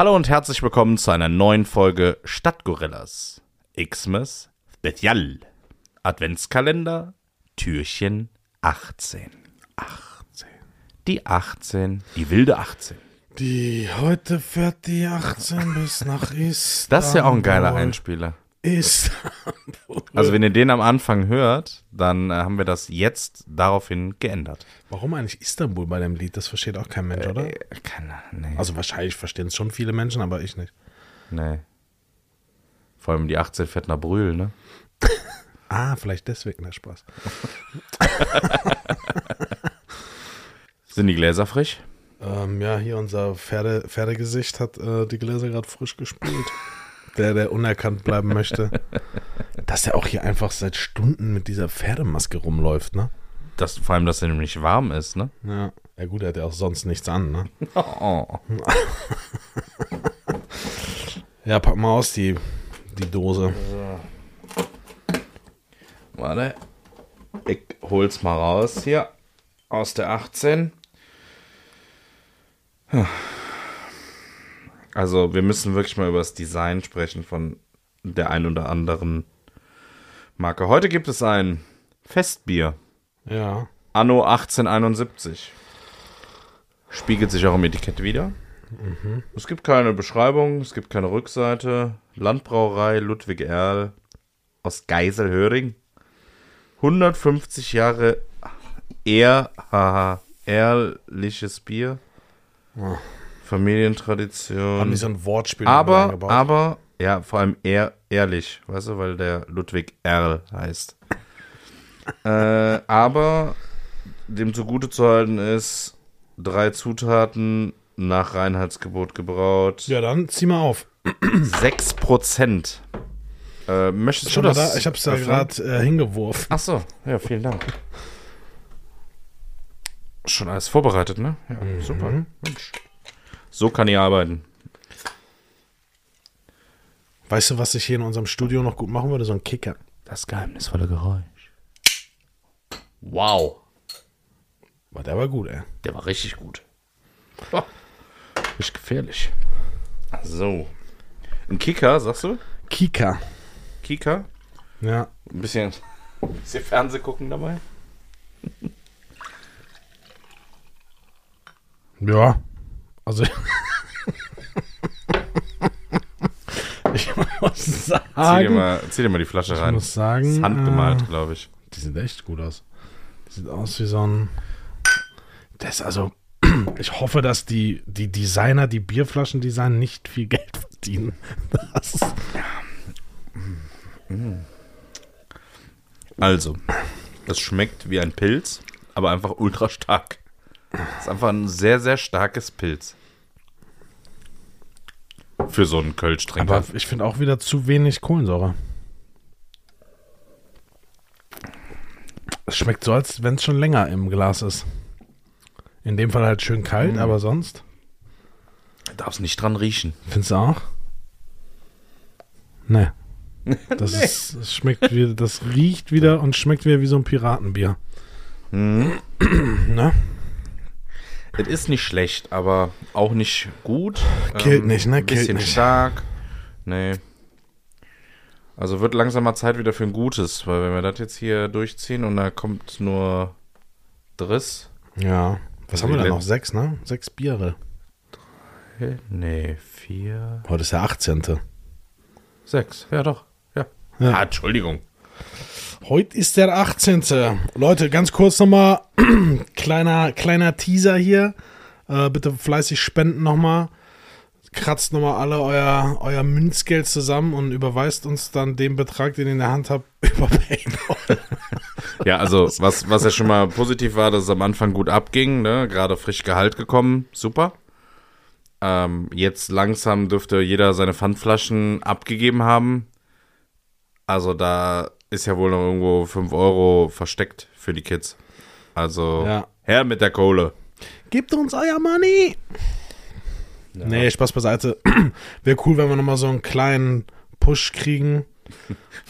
[0.00, 3.42] Hallo und herzlich willkommen zu einer neuen Folge Stadtgorillas.
[3.76, 5.40] Xmas Special.
[6.02, 7.12] Adventskalender,
[7.54, 8.30] Türchen
[8.62, 9.30] 18.
[9.76, 10.48] 18.
[11.06, 12.96] Die 18, die wilde 18.
[13.38, 16.86] Die heute fährt die 18 bis nach Istanbul.
[16.88, 18.32] Das ist ja auch ein geiler Einspieler.
[18.62, 20.02] Istanbul.
[20.14, 24.66] Also wenn ihr den am Anfang hört, dann äh, haben wir das jetzt daraufhin geändert.
[24.90, 26.36] Warum eigentlich Istanbul bei dem Lied?
[26.36, 27.46] Das versteht auch kein Mensch, oder?
[27.46, 28.54] Äh, keine, nee.
[28.56, 30.72] Also wahrscheinlich verstehen es schon viele Menschen, aber ich nicht.
[31.30, 31.60] nee.
[32.98, 34.50] Vor allem die 18 fährt nach Brühl, ne?
[35.72, 37.04] Ah, vielleicht deswegen der Spaß.
[40.88, 41.78] Sind die Gläser frisch?
[42.20, 46.44] Ähm, ja, hier unser Pferde, Pferdegesicht hat äh, die Gläser gerade frisch gespült.
[47.16, 48.70] Der, der unerkannt bleiben möchte.
[49.66, 53.10] Dass er auch hier einfach seit Stunden mit dieser Pferdemaske rumläuft, ne?
[53.56, 55.30] Das, vor allem, dass er nämlich warm ist, ne?
[55.42, 55.72] Ja.
[55.98, 57.44] Ja gut, er hat ja auch sonst nichts an, ne?
[57.74, 58.26] Oh.
[61.44, 62.36] Ja, pack mal aus die,
[62.98, 63.52] die Dose.
[66.12, 66.54] Warte.
[67.46, 69.08] Ich hol's mal raus hier.
[69.68, 70.72] Aus der 18.
[74.94, 77.56] Also, wir müssen wirklich mal über das Design sprechen von
[78.02, 79.24] der ein oder anderen
[80.36, 80.68] Marke.
[80.68, 81.60] Heute gibt es ein
[82.02, 82.74] Festbier.
[83.24, 83.68] Ja.
[83.92, 85.52] Anno 1871.
[86.88, 88.32] Spiegelt sich auch im Etikett wieder.
[89.34, 91.94] Es gibt keine Beschreibung, es gibt keine Rückseite.
[92.14, 93.92] Landbrauerei Ludwig Erl
[94.62, 95.74] aus Geiselhöring.
[96.76, 98.18] 150 Jahre
[99.04, 101.98] ehr, haha, ehrliches Bier.
[103.50, 104.80] Familientradition.
[104.80, 106.30] Haben die so ein Wortspiel Aber, eingebaut?
[106.30, 110.96] aber, ja, vor allem ehr, ehrlich, weißt du, weil der Ludwig Erl heißt.
[112.24, 112.28] äh,
[112.86, 113.56] aber
[114.28, 115.96] dem zugute zu halten ist,
[116.38, 120.86] drei Zutaten nach Reinheitsgebot gebraut, Ja, dann zieh mal auf.
[121.42, 122.82] 6 Prozent.
[123.66, 124.74] Äh, möchtest Schon du das?
[124.74, 124.78] da?
[124.78, 126.46] Ich hab's da gerade äh, hingeworfen.
[126.50, 127.66] Ach so, ja, vielen Dank.
[130.26, 131.34] Schon alles vorbereitet, ne?
[131.48, 132.10] Ja, super.
[132.42, 132.70] Mensch.
[133.50, 134.44] So kann ich arbeiten.
[137.28, 139.24] Weißt du, was ich hier in unserem Studio noch gut machen würde?
[139.24, 139.76] So ein Kicker.
[140.04, 141.52] Das geheimnisvolle Geräusch.
[143.00, 143.60] Wow.
[144.90, 145.62] War der war gut, ey.
[145.84, 146.62] Der war richtig gut.
[147.52, 147.62] Oh,
[148.58, 149.30] richtig gefährlich.
[150.24, 150.66] So.
[151.48, 152.38] Ein Kicker, sagst du?
[152.68, 153.20] Kika.
[153.82, 154.24] Kika?
[154.80, 155.08] Ja.
[155.32, 155.72] Ein bisschen,
[156.20, 157.58] ein bisschen Fernseh gucken dabei?
[162.00, 162.40] Ja.
[163.10, 163.24] Also.
[166.94, 167.10] ich
[167.40, 167.80] muss Zieh dir,
[168.14, 168.54] sagen.
[168.54, 169.74] mal, zieh dir mal die Flasche Ich rein.
[169.74, 171.50] muss sagen, ist handgemalt, äh, glaube ich.
[171.74, 172.62] Die sieht echt gut aus.
[173.28, 174.28] Die sieht aus wie so ein.
[175.58, 176.12] Das also.
[176.78, 181.12] Ich hoffe, dass die, die Designer, die Bierflaschen designen, nicht viel Geld verdienen.
[181.74, 182.04] Das ist,
[186.18, 186.56] Also,
[187.26, 188.60] es schmeckt wie ein Pilz,
[188.94, 190.18] aber einfach ultra stark.
[190.72, 192.94] Es ist einfach ein sehr, sehr starkes Pilz.
[195.48, 196.54] Für so einen Kölsch-Trinker.
[196.56, 198.54] aber ich finde auch wieder zu wenig Kohlensäure.
[202.46, 204.66] Es schmeckt so, als wenn es schon länger im Glas ist.
[205.84, 207.64] In dem Fall halt schön kalt, aber sonst.
[208.96, 209.92] Darf es nicht dran riechen.
[210.08, 210.60] Findest du auch?
[212.68, 212.88] Nee.
[213.78, 217.76] Das, Ist, das schmeckt wie, das riecht wieder und schmeckt wieder wie so ein Piratenbier.
[218.52, 218.92] ne?
[221.38, 224.02] Es ist nicht schlecht, aber auch nicht gut.
[224.38, 224.96] Killt nicht, ne?
[224.96, 225.52] Ein bisschen Killt nicht.
[225.52, 226.02] stark.
[226.64, 226.94] Nee.
[228.56, 231.48] Also wird langsam mal Zeit wieder für ein Gutes, weil wenn wir das jetzt hier
[231.48, 233.34] durchziehen und da kommt nur
[234.18, 234.68] Driss.
[234.96, 235.40] Ja.
[235.68, 236.20] Was haben wir da noch?
[236.20, 236.78] Sechs, ne?
[236.84, 237.54] Sechs Biere.
[239.08, 240.42] Nee, vier.
[240.48, 241.38] Heute ist der 18.
[242.44, 243.24] Sechs, ja doch.
[243.54, 243.66] Ja.
[243.98, 244.12] Ja.
[244.14, 244.80] Ah, Entschuldigung.
[245.88, 247.02] Heute ist der 18.
[247.54, 248.80] Leute, ganz kurz nochmal,
[249.56, 251.34] kleiner, kleiner Teaser hier.
[251.88, 253.70] Äh, bitte fleißig spenden nochmal.
[254.52, 259.32] Kratzt nochmal alle euer, euer Münzgeld zusammen und überweist uns dann den Betrag, den ihr
[259.32, 259.86] in der Hand habt,
[260.16, 261.18] über PayPal.
[262.06, 265.42] Ja, also was, was ja schon mal positiv war, dass es am Anfang gut abging,
[265.42, 265.68] ne?
[265.68, 267.52] Gerade frisch Gehalt gekommen, super.
[268.62, 272.86] Ähm, jetzt langsam dürfte jeder seine Pfandflaschen abgegeben haben.
[274.06, 278.16] Also da ist ja wohl noch irgendwo 5 Euro versteckt für die Kids.
[278.74, 279.46] Also Ja.
[279.62, 280.52] her mit der Kohle.
[281.10, 282.36] Gebt uns euer Money!
[283.74, 284.78] Nee, Spaß beiseite.
[285.44, 287.04] Wäre cool, wenn wir nochmal so einen kleinen
[287.38, 288.24] Push kriegen.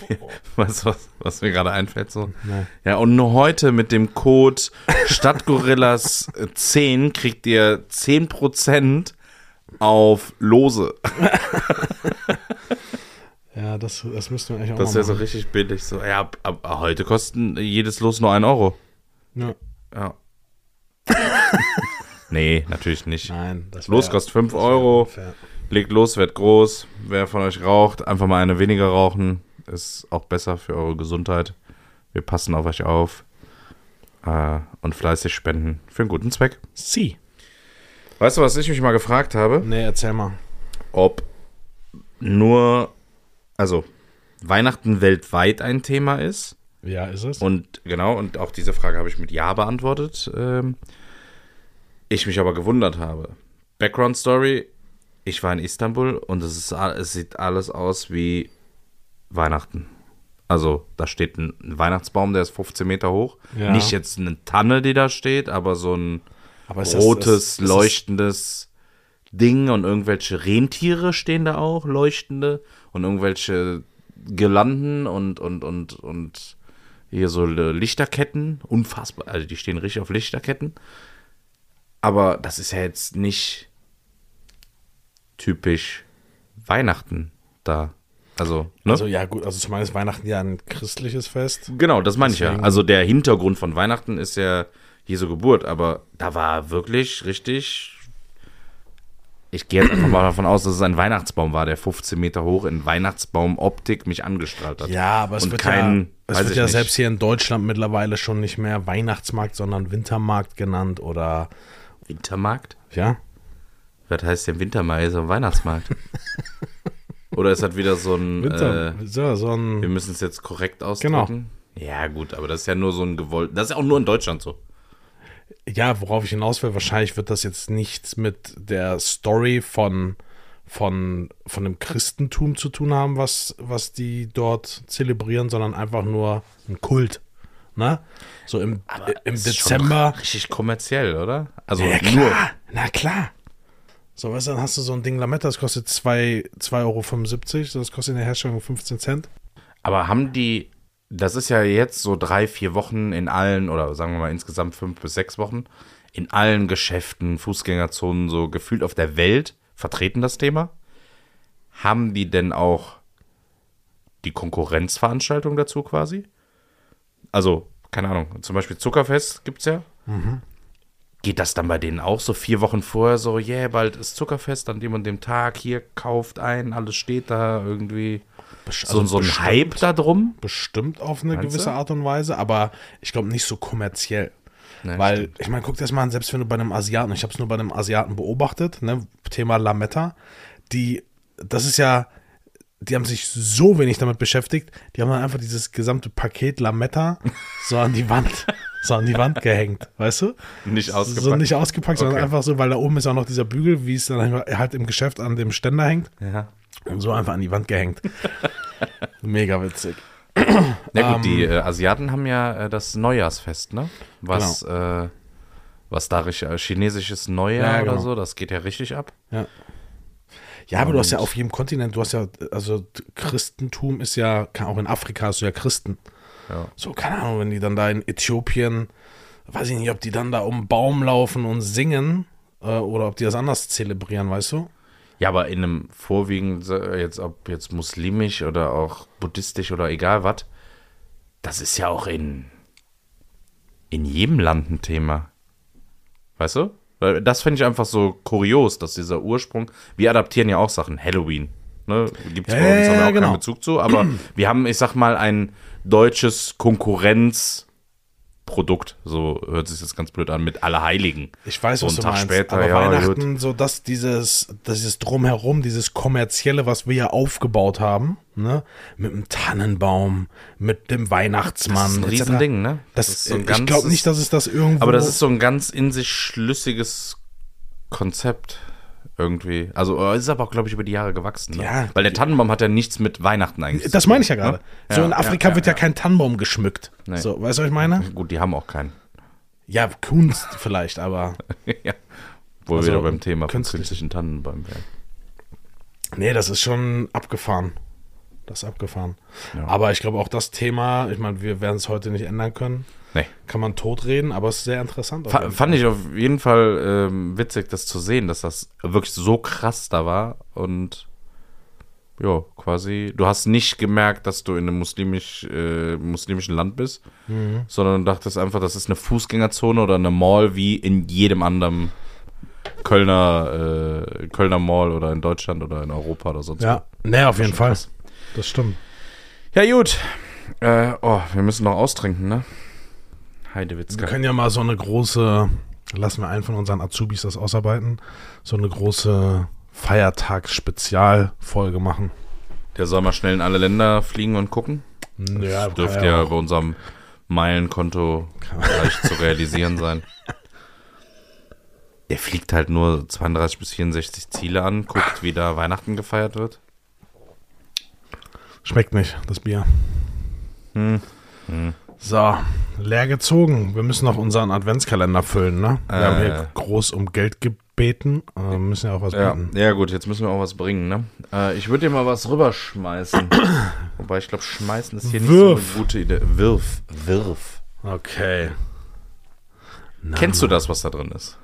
[0.56, 2.30] Weißt du, was, was mir gerade einfällt so?
[2.44, 2.66] Nee.
[2.84, 4.60] Ja, und nur heute mit dem Code
[5.06, 9.12] Stadtgorillas 10 kriegt ihr 10%
[9.78, 10.94] auf Lose.
[13.60, 15.82] Ja, das, das müssten wir eigentlich auch Das wäre so richtig billig.
[15.84, 18.76] So, ja, ab, ab, heute kosten jedes Los nur 1 Euro.
[19.34, 19.54] Ja.
[19.94, 20.14] Ja.
[22.30, 23.28] nee, natürlich nicht.
[23.30, 25.00] Nein, das Los wär- kostet 5 das wär Euro.
[25.02, 25.34] unfair.
[25.68, 26.86] Legt los, wird groß.
[27.06, 29.42] Wer von euch raucht, einfach mal eine weniger rauchen.
[29.66, 31.54] Ist auch besser für eure Gesundheit.
[32.12, 33.24] Wir passen auf euch auf.
[34.26, 36.58] Äh, und fleißig spenden für einen guten Zweck.
[36.74, 37.16] Sie.
[38.18, 39.62] Weißt du, was ich mich mal gefragt habe?
[39.64, 40.32] Nee, erzähl mal.
[40.92, 41.22] Ob
[42.18, 42.92] nur,
[43.60, 43.84] also
[44.42, 46.56] Weihnachten weltweit ein Thema ist.
[46.82, 47.38] Ja, ist es?
[47.42, 50.30] Und genau, und auch diese Frage habe ich mit Ja beantwortet.
[50.34, 50.76] Ähm,
[52.08, 53.30] ich mich aber gewundert habe.
[53.78, 54.66] Background Story:
[55.24, 58.48] Ich war in Istanbul und es, ist, es sieht alles aus wie
[59.28, 59.86] Weihnachten.
[60.48, 63.36] Also, da steht ein Weihnachtsbaum, der ist 15 Meter hoch.
[63.56, 63.70] Ja.
[63.72, 66.22] Nicht jetzt eine Tanne, die da steht, aber so ein
[66.66, 68.69] Aber rotes, das- das- leuchtendes
[69.32, 72.62] Ding und irgendwelche Rentiere stehen da auch, leuchtende
[72.92, 73.84] und irgendwelche
[74.26, 76.56] Girlanden und, und, und, und
[77.10, 80.74] hier so Lichterketten, unfassbar, also die stehen richtig auf Lichterketten.
[82.00, 83.68] Aber das ist ja jetzt nicht
[85.36, 86.04] typisch
[86.66, 87.30] Weihnachten
[87.64, 87.94] da.
[88.38, 88.92] Also, ne?
[88.92, 91.72] Also ja, gut, also zum einen ist Weihnachten ja ein christliches Fest.
[91.76, 92.56] Genau, das meine ich ja.
[92.60, 94.66] Also der Hintergrund von Weihnachten ist ja
[95.04, 97.99] Jesu Geburt, aber da war wirklich richtig.
[99.52, 102.44] Ich gehe jetzt einfach mal davon aus, dass es ein Weihnachtsbaum war, der 15 Meter
[102.44, 104.88] hoch in Weihnachtsbaum-Optik mich angestrahlt hat.
[104.90, 108.16] Ja, aber es Und wird kein, ja, es wird ja selbst hier in Deutschland mittlerweile
[108.16, 111.48] schon nicht mehr Weihnachtsmarkt, sondern Wintermarkt genannt oder
[112.06, 112.76] Wintermarkt?
[112.92, 113.16] ja.
[114.08, 115.06] Was heißt denn Wintermarkt?
[115.06, 115.86] Ist ein Weihnachtsmarkt.
[117.36, 118.42] Oder ist das wieder so ein.
[118.42, 121.48] Winter, Äh, so, so wir ein, müssen es jetzt korrekt ausdrücken.
[121.76, 123.52] Ja, gut, aber das ist ja nur so ein gewollt.
[123.54, 124.58] Das ist ja auch nur in Deutschland so.
[125.72, 130.16] Ja, worauf ich hinaus will, wahrscheinlich wird das jetzt nichts mit der Story von
[130.70, 136.44] von, von dem Christentum zu tun haben, was, was die dort zelebrieren, sondern einfach nur
[136.68, 137.20] ein Kult.
[137.74, 137.98] Ne?
[138.46, 138.80] So im,
[139.24, 140.14] im Ist schon Dezember.
[140.20, 141.48] Richtig kommerziell, oder?
[141.66, 142.14] Also Ja, klar.
[142.14, 142.32] nur.
[142.72, 143.30] Na klar.
[144.14, 147.78] So, weißt du, dann hast du so ein Ding Lametta, das kostet 2,75 2,75 Euro,
[147.80, 149.28] das kostet in der Herstellung 15 Cent.
[149.82, 150.70] Aber haben die,
[151.10, 154.76] das ist ja jetzt so drei, vier Wochen in allen, oder sagen wir mal insgesamt
[154.76, 155.64] fünf bis sechs Wochen,
[156.12, 160.70] in allen Geschäften, Fußgängerzonen, so gefühlt auf der Welt vertreten das Thema.
[161.82, 162.96] Haben die denn auch
[164.24, 166.24] die Konkurrenzveranstaltung dazu quasi?
[167.32, 169.82] Also, keine Ahnung, zum Beispiel Zuckerfest gibt's ja.
[171.22, 174.68] Geht das dann bei denen auch so vier Wochen vorher so, yeah, bald ist Zuckerfest
[174.68, 178.22] an dem und dem Tag, hier kauft ein, alles steht da irgendwie.
[178.70, 180.34] So, so ein bestimmt- Hype da drum?
[180.40, 181.70] Bestimmt auf eine Meinst gewisse du?
[181.72, 182.70] Art und Weise, aber
[183.00, 184.30] ich glaube nicht so kommerziell.
[184.82, 185.36] Ne, Weil, stimmt.
[185.40, 187.32] ich meine, guck dir das mal an, selbst wenn du bei einem Asiaten, ich habe
[187.32, 190.14] es nur bei einem Asiaten beobachtet, ne, Thema Lametta,
[190.72, 191.02] die,
[191.36, 192.06] das ist ja,
[192.80, 197.18] die haben sich so wenig damit beschäftigt, die haben dann einfach dieses gesamte Paket Lametta
[197.68, 198.46] so an die Wand,
[198.82, 200.34] so an die Wand gehängt, weißt du?
[200.64, 201.24] Nicht ausgepackt.
[201.24, 202.24] So nicht ausgepackt, sondern Okay.
[202.24, 204.86] einfach so, weil da oben ist auch noch dieser Bügel, wie es dann halt im
[204.86, 206.48] Geschäft an dem Ständer hängt Ja.
[206.86, 208.00] Und so einfach an die Wand gehängt.
[209.22, 209.96] Mega witzig.
[210.92, 211.50] Na gut, die Ähm.
[211.52, 213.90] äh, Asiaten haben ja äh, das Neujahrsfest, ne?
[214.20, 215.08] Was, äh,
[215.90, 218.02] was da richtig, äh, chinesisches Neujahr Ja, ja, oder genau.
[218.02, 219.12] so, das geht ja richtig ab.
[219.30, 219.46] Ja.
[220.68, 224.46] Ja, aber du hast ja auf jedem Kontinent, du hast ja, also Christentum ist ja,
[224.64, 225.98] auch in Afrika hast du ja Christen.
[226.48, 226.68] Ja.
[226.76, 228.88] So, keine Ahnung, wenn die dann da in Äthiopien,
[229.48, 232.26] weiß ich nicht, ob die dann da um den Baum laufen und singen
[232.62, 234.70] äh, oder ob die das anders zelebrieren, weißt du?
[235.20, 240.46] Ja, aber in einem vorwiegend, jetzt ob jetzt muslimisch oder auch buddhistisch oder egal was,
[241.42, 242.46] das ist ja auch in,
[243.90, 245.30] in jedem Land ein Thema.
[246.38, 246.70] Weißt du?
[247.00, 251.02] Weil Das finde ich einfach so kurios, dass dieser Ursprung, wir adaptieren ja auch Sachen,
[251.02, 251.50] Halloween.
[251.86, 252.06] Ne?
[252.32, 253.26] Gibt es bei uns, ja, wir ja, auch genau.
[253.26, 255.52] keinen Bezug zu, aber wir haben, ich sag mal, ein
[255.84, 256.56] deutsches
[258.50, 261.30] Konkurrenzprodukt, so hört sich das ganz blöd an, mit Allerheiligen.
[261.44, 264.98] Ich weiß, so was du Tag meinst, später, aber ja, Weihnachten, so dass dieses, dieses
[264.98, 268.62] Drumherum, dieses Kommerzielle, was wir ja aufgebaut haben, ne,
[268.96, 270.28] mit dem Tannenbaum,
[270.58, 272.04] mit dem Weihnachtsmann, Das ist ein.
[272.04, 272.78] Riesending, ne?
[272.94, 274.82] Das, Das ist so ein ich glaube nicht, dass es das irgendwo.
[274.82, 277.16] Aber das ist so ein ganz in sich schlüssiges
[277.88, 278.58] Konzept
[279.20, 279.70] irgendwie.
[279.74, 281.56] Also äh, es ist aber auch, glaube ich, über die Jahre gewachsen.
[281.56, 281.64] Ne?
[281.64, 281.88] Ja.
[281.94, 283.90] Weil der Tannenbaum hat ja nichts mit Weihnachten eigentlich.
[283.92, 284.58] das meine ich ja tun, gerade.
[284.58, 284.94] ne?
[284.94, 286.90] So Ja, in Afrika ja, wird ja, kein Tannenbaum geschmückt.
[287.06, 287.16] Nee.
[287.18, 288.00] So, weißt du, was ich meine?
[288.14, 288.92] Gut, die haben auch keinen.
[289.66, 291.34] Ja, Kunst vielleicht, aber
[291.84, 291.92] ja.
[292.66, 293.80] Wo Also, wir wieder beim Thema von künstlich.
[293.80, 294.82] künstlichen Tannenbäumen wären.
[296.16, 297.72] nee, das ist schon abgefahren.
[298.46, 299.16] Das ist abgefahren.
[299.54, 299.66] Ja.
[299.68, 302.84] Aber ich glaube auch das Thema, ich meine, wir werden es heute nicht ändern können.
[303.14, 303.26] Nee.
[303.46, 305.26] Kann man totreden, aber es ist sehr interessant.
[305.32, 309.36] jeden fand ich auf jeden Fall ähm, witzig, das zu sehen, dass das wirklich so
[309.38, 311.06] krass da war und
[312.22, 317.02] ja, quasi, du hast nicht gemerkt, dass du in einem muslimisch, äh, muslimischen Land bist,
[317.28, 317.62] Mhm.
[317.66, 321.90] sondern du dachtest einfach, das ist eine Fußgängerzone oder eine Mall wie in jedem anderen
[322.84, 327.38] Kölner, äh, Kölner Mall oder in Deutschland oder in Europa oder sonst Ja, nee, auf
[327.38, 327.68] jeden Fall.
[327.70, 327.90] krass.
[328.36, 328.76] Das stimmt.
[329.54, 329.60] wo.
[329.62, 329.98] Ja, gut.
[330.60, 332.44] Äh, oh, wir müssen noch austrinken, ne?
[333.52, 334.06] Wir Heidewitzka.
[334.06, 335.48] können ja mal so eine große,
[335.94, 338.00] lassen wir einen von unseren Azubis das ausarbeiten,
[338.42, 342.10] so eine große Feiertagsspezialfolge machen.
[342.76, 344.82] Der soll mal schnell in alle Länder fliegen und gucken.
[345.40, 346.74] Ja, Dürfte ja bei unserem
[347.28, 348.28] Meilenkonto
[348.60, 350.02] leicht zu realisieren sein.
[352.08, 356.58] Der fliegt halt nur 32 bis 64 Ziele an, guckt, wie da Weihnachten gefeiert wird.
[358.64, 359.64] Schmeckt nicht, das Bier.
[360.74, 361.00] Hm.
[362.02, 362.34] So,
[362.78, 363.74] leer gezogen.
[363.74, 365.78] Wir müssen noch unseren Adventskalender füllen, ne?
[365.88, 366.04] Wir Äh.
[366.04, 368.22] haben hier groß um Geld gebeten.
[368.36, 369.56] Äh, müssen ja auch was Ja, bieten.
[369.56, 371.04] ja gut, jetzt müssen wir auch was bringen, ne?
[371.32, 373.28] Äh, ich würde dir mal was rüberschmeißen.
[373.98, 375.58] Wobei ich glaube, schmeißen ist hier Wirf.
[375.58, 376.20] nicht so eine gute Idee.
[376.22, 377.60] Wirf, wirf.
[377.82, 378.50] Okay.
[380.02, 381.36] Na, Kennst du das, was da drin ist?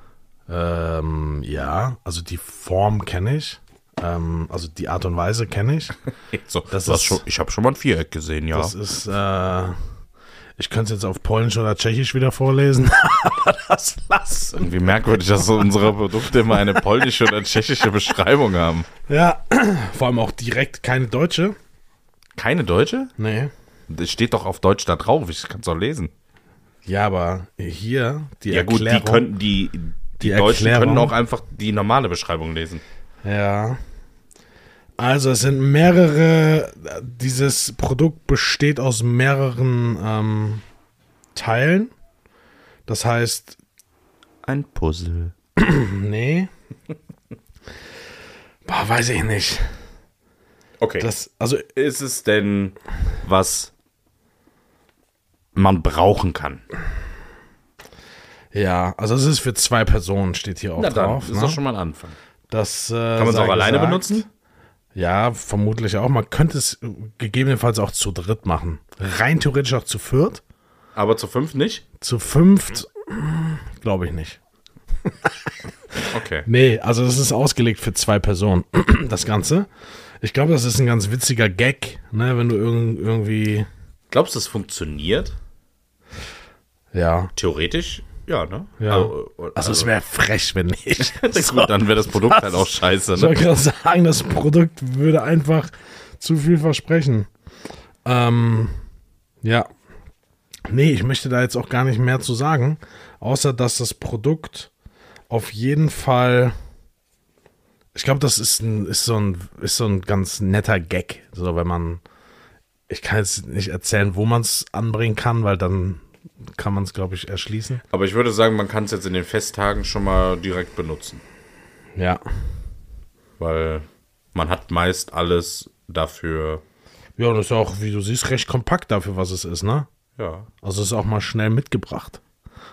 [0.49, 3.59] Ähm, ja, also die Form kenne ich.
[4.01, 5.89] Ähm, also die Art und Weise kenne ich.
[6.47, 8.57] So, Das ist- schon, ich habe schon mal ein Viereck gesehen, ja.
[8.57, 9.63] Das ist, äh,
[10.57, 12.89] ich könnte es jetzt auf Polnisch oder Tschechisch wieder vorlesen,
[13.23, 14.53] aber das lass.
[14.53, 18.83] Irgendwie merkwürdig, dass so unsere Produkte immer eine polnische oder tschechische Beschreibung haben.
[19.09, 19.43] Ja,
[19.93, 21.55] vor allem auch direkt keine Deutsche.
[22.35, 23.07] Keine deutsche?
[23.17, 23.49] Nee.
[23.87, 26.09] Das steht doch auf Deutsch da drauf, ich kann es auch lesen.
[26.85, 29.05] Ja, aber hier die ja gut, die Erklärung.
[29.05, 29.79] könnten die, die,
[30.21, 30.95] Die Deutschen Erklärung.
[30.95, 32.79] können auch einfach die normale Beschreibung lesen.
[33.23, 33.77] Ja.
[34.97, 36.73] Also es sind mehrere,
[37.03, 40.61] dieses Produkt besteht aus mehreren ähm,
[41.35, 41.91] Teilen.
[42.87, 43.57] Das heißt,
[44.41, 45.33] Ein Puzzle.
[46.01, 46.49] nee.
[48.65, 49.61] Boah, weiß ich nicht.
[50.79, 50.99] Okay.
[50.99, 52.73] Das, also, ist es denn
[53.27, 53.73] was
[55.53, 56.61] man brauchen kann?
[58.51, 61.29] ja, also es ist für zwei Personen, steht hier auch Na dann, drauf.
[61.29, 61.41] ist ne?
[61.41, 62.09] doch schon mal ein Anfang.
[62.49, 63.89] Das, äh, Kann man es auch alleine gesagt.
[63.89, 64.25] benutzen?
[64.97, 66.09] Ja, vermutlich auch.
[66.09, 66.79] Man könnte es
[67.19, 68.79] gegebenenfalls auch zu dritt machen.
[68.99, 70.41] Rein theoretisch auch zu viert.
[70.95, 71.85] Aber zu fünf nicht?
[71.99, 72.87] Zu fünft,
[73.81, 74.41] glaube ich nicht.
[76.15, 76.41] Okay.
[76.47, 78.63] Nee, also das ist ausgelegt für zwei Personen,
[79.07, 79.67] das Ganze.
[80.21, 83.67] Ich glaube, das ist ein ganz witziger Gag, ne, wenn du irg irgendwie,
[84.09, 85.33] Glaubst du, es funktioniert?
[86.91, 87.29] ja.
[87.35, 88.01] Theoretisch?
[88.27, 88.67] Ja, ne?
[88.79, 88.95] Ja.
[88.95, 91.13] Also, Also es wäre frech, wenn nicht.
[91.51, 93.47] gut, dann wäre das Produkt halt auch scheiße, Ich wollte ne?
[93.47, 95.69] gerade sagen, das Produkt würde einfach
[96.19, 97.27] zu viel versprechen.
[98.05, 98.69] Ähm,
[99.41, 99.65] ja.
[100.69, 102.77] Nee, ich möchte da jetzt auch gar nicht mehr zu sagen,
[103.21, 104.71] außer dass das Produkt
[105.29, 106.51] auf jeden Fall.
[107.93, 111.23] Ich glaube, das ist, ein, ist, so ein, ist so ein ganz netter Gag.
[111.31, 112.01] So, wenn man.
[112.89, 115.99] Ich kann jetzt nicht erzählen, wo man es anbringen kann, weil dann
[116.57, 117.81] kann man es, glaube ich, erschließen.
[117.91, 121.21] Aber ich würde sagen, man kann es jetzt in den Festtagen schon mal direkt benutzen.
[121.95, 122.19] Ja.
[123.39, 123.81] Weil
[124.33, 126.61] man hat meist alles dafür.
[127.17, 129.87] Ja, und das ist auch, wie du siehst, recht kompakt dafür, was es ist, ne?
[130.17, 130.45] Ja.
[130.61, 132.21] Also ist auch mal schnell mitgebracht.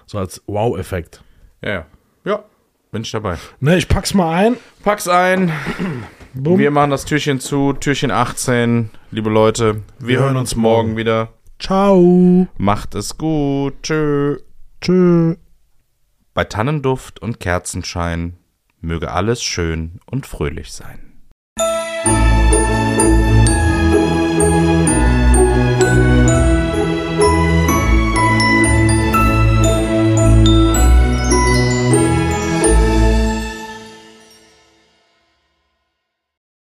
[0.07, 1.23] So als Wow-Effekt.
[1.63, 1.87] Ja, ja.
[2.25, 2.45] Ja,
[2.91, 3.37] bin ich dabei.
[3.61, 4.57] Ne, ich pack's mal ein.
[4.83, 5.53] Pack's ein.
[6.35, 6.59] Bumm.
[6.59, 7.75] Wir machen das Türchen zu.
[7.75, 8.91] Türchen 18.
[9.11, 11.33] Liebe Leute, wir, hören uns morgen wieder.
[11.65, 12.47] Ciao.
[12.59, 13.73] Macht es gut.
[13.83, 14.37] Tschö.
[14.83, 15.37] Tschö.
[16.35, 18.37] Bei Tannenduft und Kerzenschein
[18.83, 21.14] möge alles schön und fröhlich sein.